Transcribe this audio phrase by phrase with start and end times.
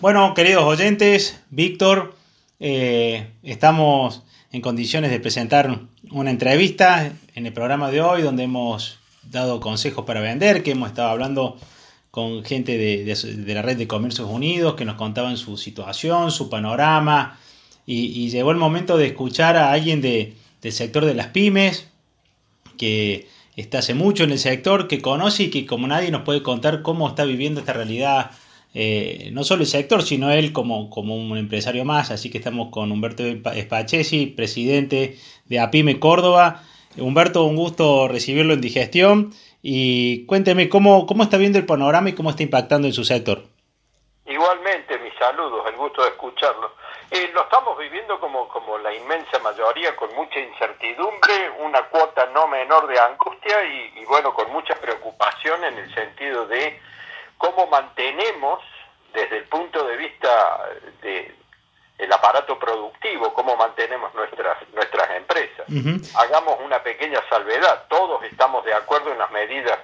[0.00, 2.14] Bueno, queridos oyentes, Víctor,
[2.58, 5.78] eh, estamos en condiciones de presentar
[6.10, 10.88] una entrevista en el programa de hoy donde hemos dado consejos para vender, que hemos
[10.88, 11.58] estado hablando
[12.10, 17.38] con gente de, la red de Comercios Unidos que nos contaban su situación, su panorama,
[17.84, 20.34] y, llegó el momento de escuchar a alguien del
[20.72, 21.88] sector de las pymes,
[22.78, 26.42] que está hace mucho en el sector, que conoce y que como nadie nos puede
[26.42, 28.30] contar cómo está viviendo esta realidad,
[28.74, 32.10] eh, no solo el sector, sino él como, como un empresario más.
[32.10, 36.62] Así que estamos con Humberto Spachesi, presidente de APIME Córdoba.
[36.96, 39.32] Humberto, un gusto recibirlo en digestión
[39.62, 43.42] y cuénteme cómo, cómo está viendo el panorama y cómo está impactando en su sector.
[44.26, 46.72] Igualmente, mis saludos, el gusto de escucharlo.
[47.10, 52.46] Eh, lo estamos viviendo como, como la inmensa mayoría, con mucha incertidumbre, una cuota no
[52.46, 56.78] menor de angustia y, y bueno, con mucha preocupación en el sentido de
[57.40, 58.60] cómo mantenemos
[59.14, 60.68] desde el punto de vista
[61.00, 61.34] de,
[61.96, 65.66] el aparato productivo, cómo mantenemos nuestras, nuestras empresas.
[66.16, 69.78] Hagamos una pequeña salvedad, todos estamos de acuerdo en las medidas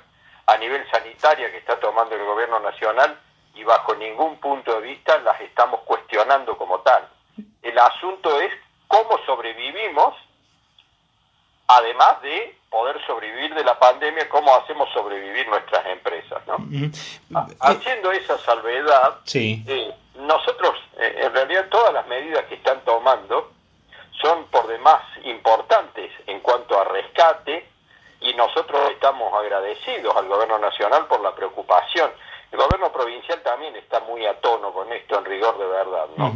[0.46, 3.18] a nivel sanitaria que está tomando el gobierno nacional
[3.54, 7.08] y bajo ningún punto de vista las estamos cuestionando como tal.
[7.62, 8.52] El asunto es
[8.86, 10.14] cómo sobrevivimos,
[11.68, 16.42] además de poder sobrevivir de la pandemia, cómo hacemos sobrevivir nuestras empresas.
[16.46, 16.56] ¿no?
[17.60, 19.64] Haciendo esa salvedad, sí.
[19.66, 23.52] Eh, nosotros, eh, en realidad, todas las medidas que están tomando
[24.20, 27.66] son por demás importantes en cuanto a rescate
[28.20, 32.10] y nosotros estamos agradecidos al gobierno nacional por la preocupación.
[32.50, 36.32] El gobierno provincial también está muy a tono con esto en rigor de verdad, ¿no?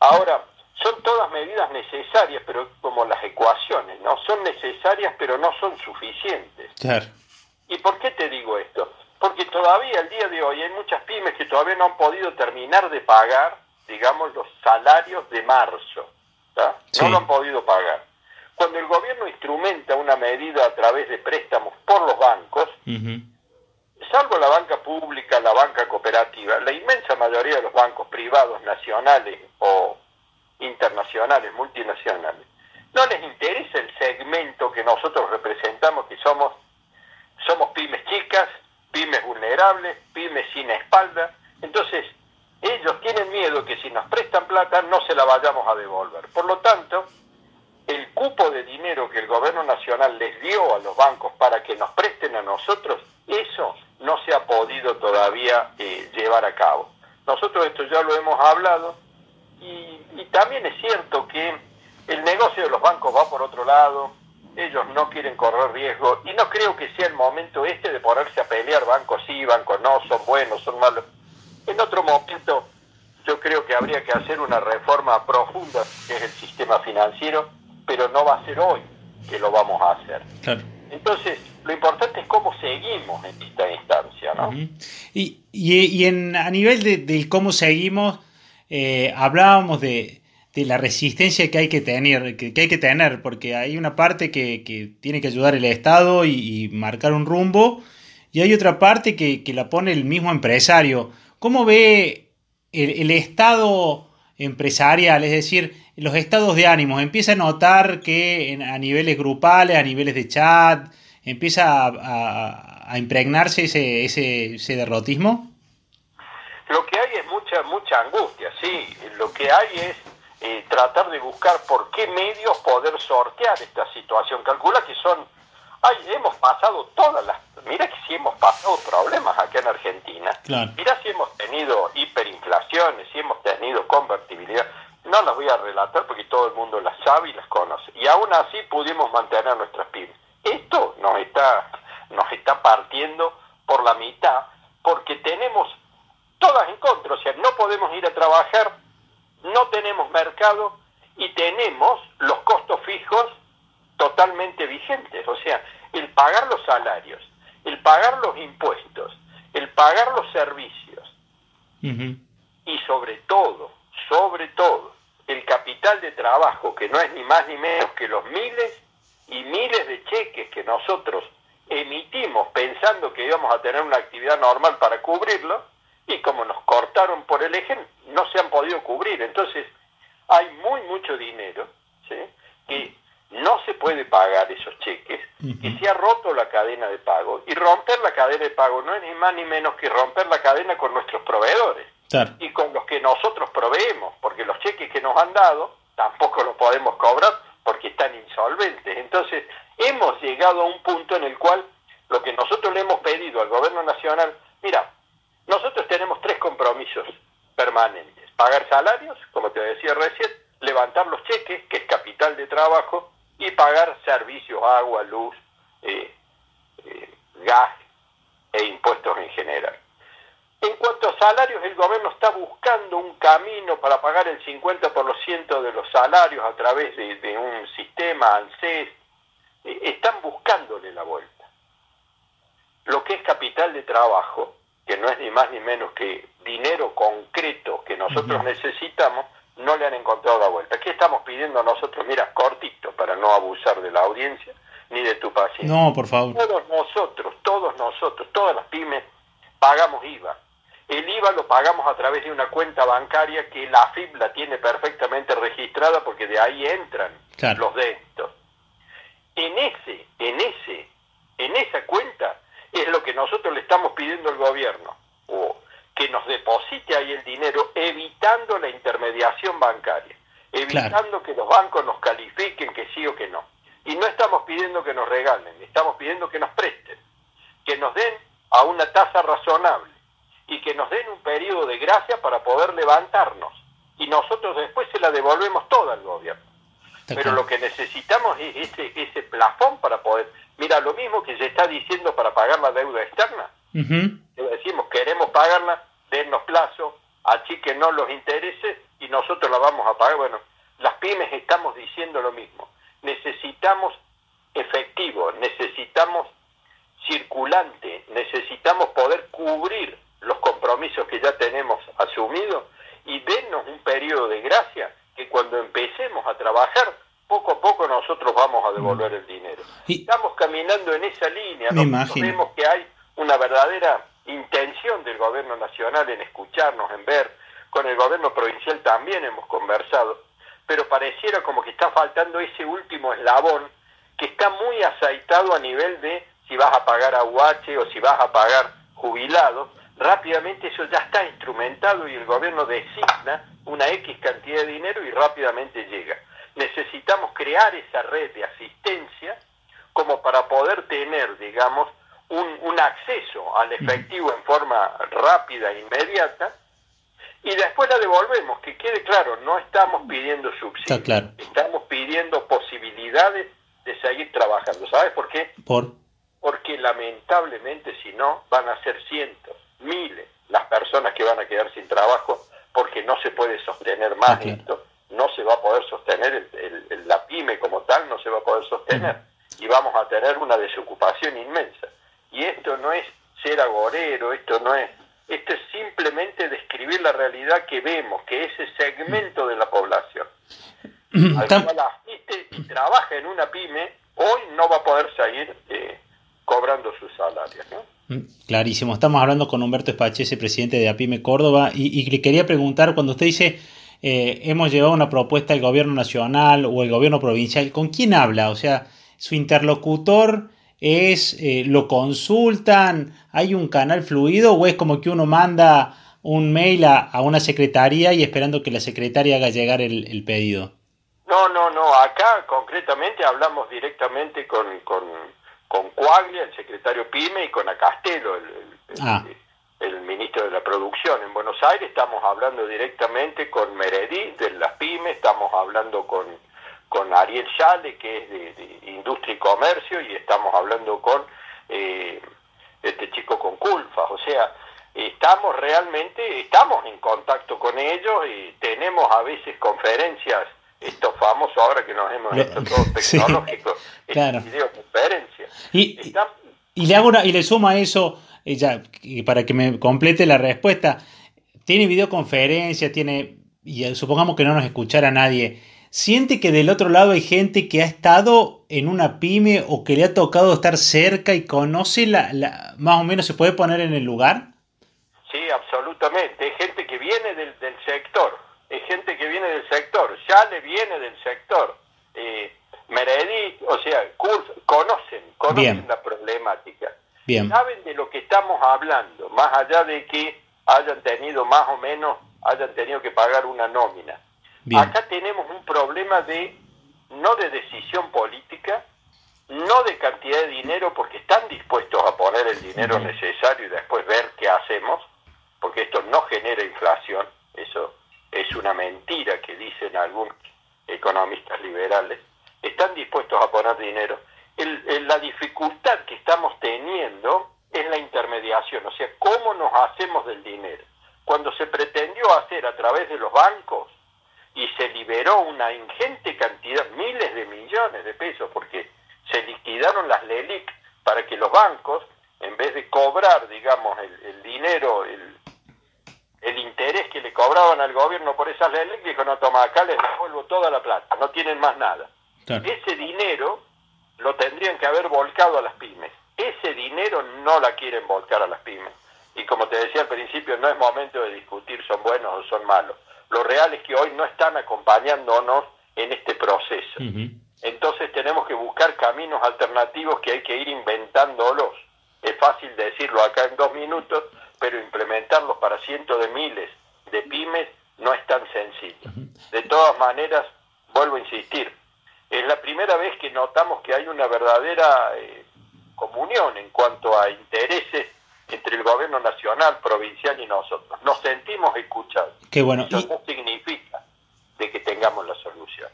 [0.00, 0.42] Ahora,
[0.82, 4.16] son todas medidas necesarias, pero como las ecuaciones, ¿no?
[4.26, 6.70] Son necesarias, pero no son suficientes.
[7.68, 8.92] ¿Y por qué te digo esto?
[9.24, 12.90] porque todavía el día de hoy hay muchas pymes que todavía no han podido terminar
[12.90, 13.56] de pagar,
[13.88, 16.10] digamos, los salarios de marzo.
[17.00, 18.04] No lo han podido pagar.
[18.54, 22.68] Cuando el gobierno instrumenta una medida a través de préstamos por los bancos,
[24.12, 29.40] salvo la banca pública, la banca cooperativa, la inmensa mayoría de los bancos privados, nacionales
[29.60, 29.96] o
[30.64, 32.46] internacionales, multinacionales,
[32.94, 36.52] no les interesa el segmento que nosotros representamos, que somos,
[37.46, 38.48] somos pymes chicas,
[38.92, 41.34] pymes vulnerables, pymes sin espalda.
[41.60, 42.06] Entonces,
[42.62, 46.28] ellos tienen miedo que si nos prestan plata no se la vayamos a devolver.
[46.28, 47.04] Por lo tanto,
[47.86, 51.74] el cupo de dinero que el gobierno nacional les dio a los bancos para que
[51.76, 56.90] nos presten a nosotros, eso no se ha podido todavía eh, llevar a cabo.
[57.26, 59.03] Nosotros esto ya lo hemos hablado
[60.34, 61.54] también es cierto que
[62.08, 64.10] el negocio de los bancos va por otro lado,
[64.56, 68.40] ellos no quieren correr riesgo y no creo que sea el momento este de ponerse
[68.40, 71.04] a pelear bancos sí, bancos no, son buenos, son malos.
[71.68, 72.66] En otro momento
[73.24, 77.48] yo creo que habría que hacer una reforma profunda que es el sistema financiero,
[77.86, 78.80] pero no va a ser hoy
[79.30, 80.22] que lo vamos a hacer.
[80.90, 84.52] Entonces, lo importante es cómo seguimos en esta instancia, ¿no?
[84.52, 88.18] y, y, en, a nivel de, cómo seguimos,
[88.68, 90.23] eh, hablábamos de,
[90.54, 94.30] de la resistencia que hay que tener, que, hay que tener, porque hay una parte
[94.30, 97.82] que, tiene que ayudar el Estado y, marcar un rumbo,
[98.30, 101.10] y hay otra parte que, la pone el mismo empresario.
[101.40, 102.30] ¿Cómo ve
[102.72, 107.02] el, Estado empresarial, es decir, los estados de ánimos?
[107.02, 110.92] ¿Empieza a notar que a niveles grupales, a niveles de chat,
[111.24, 115.50] empieza a, impregnarse ese, ese, ese derrotismo?
[116.68, 118.86] Lo que hay es mucha, mucha angustia, sí.
[119.18, 120.13] Lo que hay es
[120.46, 124.42] eh, tratar de buscar por qué medios poder sortear esta situación.
[124.42, 125.26] Calcula que son,
[125.80, 130.30] ay, hemos pasado todas las, mira que si hemos pasado problemas acá en Argentina,
[130.76, 134.66] mira si hemos tenido hiperinflaciones, si hemos tenido convertibilidad,
[135.04, 138.06] no las voy a relatar porque todo el mundo las sabe y las conoce, y
[138.06, 140.14] aún así pudimos mantener nuestras pymes.
[140.42, 141.70] Esto nos está,
[142.10, 143.32] nos está partiendo
[143.64, 144.44] por la mitad
[144.82, 145.74] porque tenemos
[146.38, 148.83] todas en contra, o sea, no podemos ir a trabajar
[149.44, 150.78] no tenemos mercado
[151.16, 153.26] y tenemos los costos fijos
[153.96, 155.26] totalmente vigentes.
[155.28, 157.22] O sea, el pagar los salarios,
[157.64, 159.16] el pagar los impuestos,
[159.52, 161.08] el pagar los servicios
[161.82, 163.72] y sobre todo,
[164.08, 164.94] sobre todo,
[165.26, 168.82] el capital de trabajo, que no es ni más ni menos que los miles
[169.28, 171.24] y miles de cheques que nosotros
[171.68, 175.62] emitimos pensando que íbamos a tener una actividad normal para cubrirlo,
[176.06, 177.78] y como nos cortaron por el eje,
[178.14, 179.20] no se han podido cubrir.
[179.20, 179.66] Entonces,
[180.28, 181.66] hay muy mucho dinero
[182.08, 182.16] ¿sí?
[182.66, 182.94] que
[183.30, 185.20] no se puede pagar esos cheques,
[185.60, 187.42] que se ha roto la cadena de pago.
[187.46, 190.40] Y romper la cadena de pago no es ni más ni menos que romper la
[190.40, 191.86] cadena con nuestros proveedores
[192.38, 196.54] y con los que nosotros proveemos, porque los cheques que nos han dado tampoco los
[196.56, 197.32] podemos cobrar
[197.64, 198.96] porque están insolventes.
[198.98, 199.44] Entonces,
[199.78, 201.64] hemos llegado a un punto en el cual
[202.08, 204.32] lo que nosotros le hemos pedido al gobierno nacional,
[204.62, 204.92] mira,
[205.48, 207.06] nosotros tenemos tres compromisos
[207.54, 208.30] permanentes.
[208.36, 210.30] Pagar salarios, como te decía recién,
[210.60, 215.34] levantar los cheques, que es capital de trabajo, y pagar servicios, agua, luz,
[215.82, 216.14] eh,
[216.84, 217.14] eh,
[217.44, 217.70] gas
[218.52, 219.76] e impuestos en general.
[220.60, 225.72] En cuanto a salarios, el gobierno está buscando un camino para pagar el 50% de
[225.72, 228.88] los salarios a través de, un sistema ANSES.
[229.64, 231.44] Eh, están buscándole la vuelta.
[232.86, 234.56] Lo que es capital de trabajo,
[234.86, 239.26] que no es ni más ni menos que dinero concreto que nosotros necesitamos,
[239.56, 240.78] no le han encontrado la vuelta.
[240.78, 242.04] ¿Qué estamos pidiendo nosotros?
[242.06, 244.52] Mira, cortito, para no abusar de la audiencia
[244.90, 245.66] ni de tu paciente.
[245.66, 246.34] No, por favor.
[246.34, 249.02] Todos nosotros, todos nosotros, todas las pymes,
[249.58, 250.36] pagamos IVA
[250.88, 254.58] el IVA lo pagamos a través de una cuenta bancaria que la AFIP la tiene
[254.58, 257.12] perfectamente registrada porque de ahí entran
[257.56, 258.30] los débitos.
[259.34, 260.88] En ese, en ese,
[261.38, 262.38] en esa cuenta
[262.70, 264.96] es lo que nosotros le estamos pidiendo al gobierno,
[265.28, 265.56] o
[265.94, 270.16] que nos deposite ahí el dinero evitando la intermediación bancaria,
[270.52, 273.44] evitando que los bancos nos califiquen que sí o que no.
[273.84, 276.98] Y no estamos pidiendo que nos regalen, estamos pidiendo que nos presten,
[277.64, 278.14] que nos den
[278.50, 279.92] a una tasa razonable
[280.48, 283.52] y que nos den un periodo de gracia para poder levantarnos.
[283.98, 286.42] Y nosotros después se la devolvemos toda al gobierno.
[287.06, 290.32] Pero lo que necesitamos es ese, ese plafón para poder...
[290.56, 293.50] Mira, lo mismo que se está diciendo para pagar la deuda externa.
[294.36, 296.98] Decimos, queremos pagarla, dennos plazo,
[297.76, 300.16] no los intereses y nosotros la vamos a pagar.
[300.16, 300.38] Bueno,
[300.78, 302.68] las pymes estamos diciendo lo mismo.
[303.02, 303.94] Necesitamos
[304.54, 306.28] efectivo, necesitamos
[307.06, 312.64] circulante, necesitamos poder cubrir los compromisos que ya tenemos asumidos
[313.04, 316.96] y denos un periodo de gracia que cuando empecemos a trabajar,
[317.28, 319.62] poco a poco nosotros vamos a devolver el dinero.
[319.86, 326.22] Estamos caminando en esa línea, vemos que hay una verdadera intención del gobierno nacional en
[326.22, 327.30] escucharnos, en ver,
[327.70, 330.22] con el gobierno provincial también hemos conversado,
[330.66, 333.68] pero pareciera como que está faltando ese último eslabón
[334.16, 338.00] que está muy aceitado a nivel de si vas a pagar a UH o si
[338.00, 344.18] vas a pagar jubilados, rápidamente eso ya está instrumentado y el gobierno designa una X
[344.20, 346.16] cantidad de dinero y rápidamente llega.
[346.54, 349.38] Necesitamos crear esa red de asistencia
[349.92, 351.88] como para poder tener, digamos,
[352.28, 356.52] un, un acceso al efectivo en forma rápida e inmediata
[357.42, 363.48] y después la devolvemos, que quede claro, no estamos pidiendo subsidios, estamos pidiendo posibilidades
[363.84, 364.86] de seguir trabajando.
[364.88, 365.52] ¿Sabes por qué?
[365.66, 365.92] Por
[366.44, 371.72] porque lamentablemente si no van a ser cientos, miles las personas que van a quedar
[371.72, 372.38] sin trabajo
[372.70, 377.26] porque no se puede sostener más esto, no se va a poder sostener, el, la
[377.26, 379.22] pyme como tal no se va a poder sostener
[379.58, 381.83] y vamos a tener una desocupación inmensa.
[382.34, 383.04] Y esto no es
[383.42, 384.90] ser agorero, esto no es,
[385.28, 390.26] esto es simplemente describir la realidad que vemos, que ese segmento de la población
[391.38, 395.98] al cual asiste y trabaja en una pyme, hoy no va a poder seguir eh,
[396.44, 397.64] cobrando sus salarios.
[397.70, 398.16] ¿no?
[398.16, 402.94] Mm, clarísimo, estamos hablando con Humberto Espachese, presidente de APIME Córdoba, y, le quería preguntar,
[402.94, 403.60] cuando usted dice
[404.02, 408.50] eh, hemos llevado una propuesta al gobierno nacional o el gobierno provincial, ¿con quién habla?
[408.50, 410.50] O sea, su interlocutor
[410.80, 416.52] es, eh, lo consultan, hay un canal fluido o es como que uno manda un
[416.52, 420.72] mail a, una secretaría y esperando que la secretaria haga llegar el, el, pedido?
[421.26, 425.04] No, no, no, acá concretamente hablamos directamente con, con
[425.74, 428.38] con Coaglia, el secretario PYME, y con Acastelo,
[429.02, 429.24] ah.
[429.80, 431.20] el, ministro de la Producción.
[431.22, 436.26] En Buenos Aires estamos hablando directamente con Meredith de las PYME, estamos hablando con,
[436.94, 441.22] con Ariel Chale, que es de, Industria y Comercio, y estamos hablando con
[441.68, 442.22] eh,
[442.82, 444.10] este chico con Culfas.
[444.10, 444.52] O sea,
[444.94, 450.46] estamos realmente, estamos en contacto con ellos y tenemos a veces conferencias
[450.80, 453.74] esto famoso ahora que nos hemos hecho todo tecnológico,
[454.06, 454.40] claro.
[454.40, 455.46] videoconferencia.
[455.72, 456.12] Y,
[456.74, 458.82] y, le hago y le suma a eso, eh, ya,
[459.24, 460.98] para que me complete la respuesta,
[461.64, 465.62] tiene videoconferencia, tiene, y eh, supongamos que no nos escuchara nadie,
[465.94, 469.96] ¿siente que del otro lado hay gente que ha estado en una pyme o que
[469.96, 473.80] le ha tocado estar cerca y conoce la, la más o menos se puede poner
[473.80, 474.48] en el lugar?
[475.30, 476.44] Sí, absolutamente.
[476.44, 480.60] Hay gente que viene del, del sector es gente que viene del sector, ya le
[480.60, 481.76] viene del sector.
[482.14, 482.52] Eh,
[482.88, 484.00] Meredith, o sea,
[484.66, 486.88] conocen, conocen la problemática.
[487.26, 492.18] Saben de lo que estamos hablando, más allá de que hayan tenido más o menos
[492.42, 494.20] hayan tenido que pagar una nómina.
[494.72, 496.56] Acá tenemos un problema de
[497.10, 498.84] no de decisión política,
[499.48, 504.06] no de cantidad de dinero, porque están dispuestos a poner el dinero necesario y después
[504.06, 505.02] ver qué hacemos,
[505.60, 507.94] porque esto no genera inflación, eso
[508.32, 510.34] es una mentira que dicen algunos
[510.86, 512.20] economistas liberales,
[512.62, 514.18] están dispuestos a poner dinero.
[514.56, 520.84] la dificultad que estamos teniendo es la intermediación, o sea, cómo nos hacemos del dinero.
[521.24, 523.93] Cuando se pretendió hacer a través de los bancos
[524.84, 528.90] se liberó una ingente cantidad, miles de millones de pesos, porque
[529.30, 530.70] se liquidaron las LELIC
[531.02, 532.04] para que los bancos,
[532.40, 535.38] en vez de cobrar, digamos, el, dinero, el,
[536.42, 539.96] el interés que le cobraban al gobierno por esas LELIC, dijo, no, toma, acá les
[539.96, 542.10] devuelvo toda la plata, no tienen más nada.
[542.46, 543.62] Ese dinero
[544.18, 546.12] lo tendrían que haber volcado a las pymes.
[546.36, 548.92] Ese dinero no la quieren volcar a las pymes.
[549.34, 552.66] Y como te decía al principio, no es momento de discutir son buenos o son
[552.66, 552.96] malos.
[553.34, 555.64] Lo real es que hoy no están acompañándonos
[555.96, 557.00] en este proceso.
[557.62, 561.72] Entonces tenemos que buscar caminos alternativos que hay que ir inventándolos.
[562.22, 564.22] Es fácil decirlo acá en dos minutos,
[564.60, 566.70] pero implementarlos para cientos de miles
[567.10, 569.10] de pymes no es tan sencillo.
[569.50, 570.46] De todas maneras,
[570.92, 571.72] vuelvo a insistir,
[572.30, 575.44] es la primera vez que notamos que hay una verdadera eh,
[575.96, 578.06] comunión en cuanto a intereses
[578.54, 580.98] entre el gobierno nacional, provincial y nosotros.
[581.04, 582.34] Nos sentimos escuchados.
[582.50, 582.86] Qué bueno.
[582.86, 584.04] Eso no significa
[584.58, 585.88] de que tengamos la solución.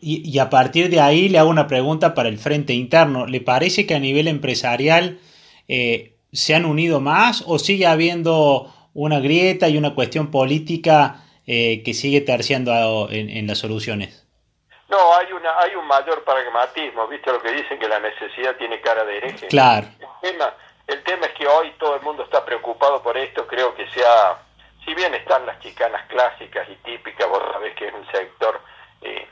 [0.00, 3.26] Y, a partir de ahí le hago una pregunta para el frente interno.
[3.26, 5.20] ¿Le parece que a nivel empresarial
[5.68, 11.82] eh, se han unido más o sigue habiendo una grieta y una cuestión política eh,
[11.84, 14.22] que sigue terciando en las soluciones?
[14.92, 18.78] No, hay una hay un mayor pragmatismo, ¿viste lo que dicen que la necesidad tiene
[18.82, 19.46] cara de hereje?
[19.48, 19.86] Claro.
[19.98, 20.54] El tema,
[20.92, 24.38] el tema es que hoy todo el mundo está preocupado por esto, creo que sea,
[24.84, 28.60] si bien están las chicanas clásicas y típicas, vos sabés que es un sector
[29.00, 29.26] eh,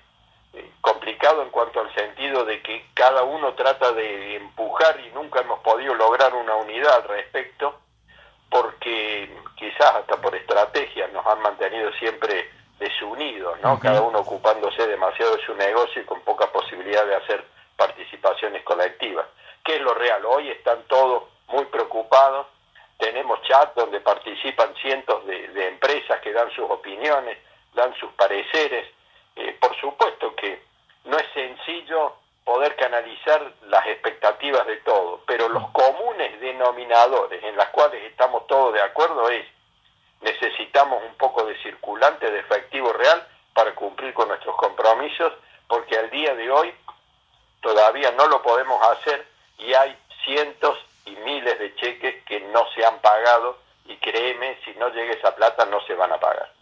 [0.55, 5.41] eh, complicado en cuanto al sentido de que cada uno trata de empujar y nunca
[5.41, 7.79] hemos podido lograr una unidad al respecto,
[8.49, 13.79] porque quizás hasta por estrategia nos han mantenido siempre desunidos, ¿no?
[13.79, 17.45] Cada uno ocupándose demasiado de su negocio y con poca posibilidad de hacer
[17.77, 19.27] participaciones colectivas.
[19.63, 20.25] ¿Qué es lo real?
[20.25, 22.47] Hoy están todos muy preocupados,
[22.99, 27.39] tenemos chat donde participan cientos de, empresas que dan sus opiniones,
[27.75, 28.87] dan sus pareceres.
[29.37, 30.63] Eh, por supuesto que
[31.05, 37.67] no es sencillo poder canalizar las expectativas de todos, pero los comunes denominadores en los
[37.69, 39.47] cuales estamos todos de acuerdo es
[40.21, 45.33] necesitamos un poco de circulante, de efectivo real para cumplir con nuestros compromisos,
[45.67, 46.75] porque al día de hoy
[47.63, 49.27] todavía no lo podemos hacer
[49.59, 54.79] y hay cientos y miles de cheques que no se han pagado y créeme, si
[54.79, 56.53] no llega esa plata no se van a pagar.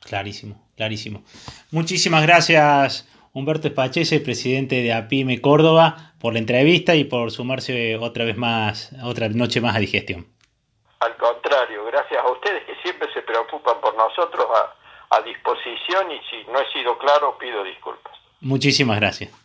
[0.00, 1.22] Clarísimo, clarísimo.
[1.70, 8.24] Muchísimas gracias Humberto Espachese, presidente de APIME Córdoba, por la entrevista y por sumarse otra
[8.24, 10.26] vez más, otra noche más a digestión.
[11.00, 16.20] Al contrario, gracias a ustedes que siempre se preocupan por nosotros a, a disposición y
[16.30, 18.14] si no he sido claro pido disculpas.
[18.40, 19.43] Muchísimas gracias.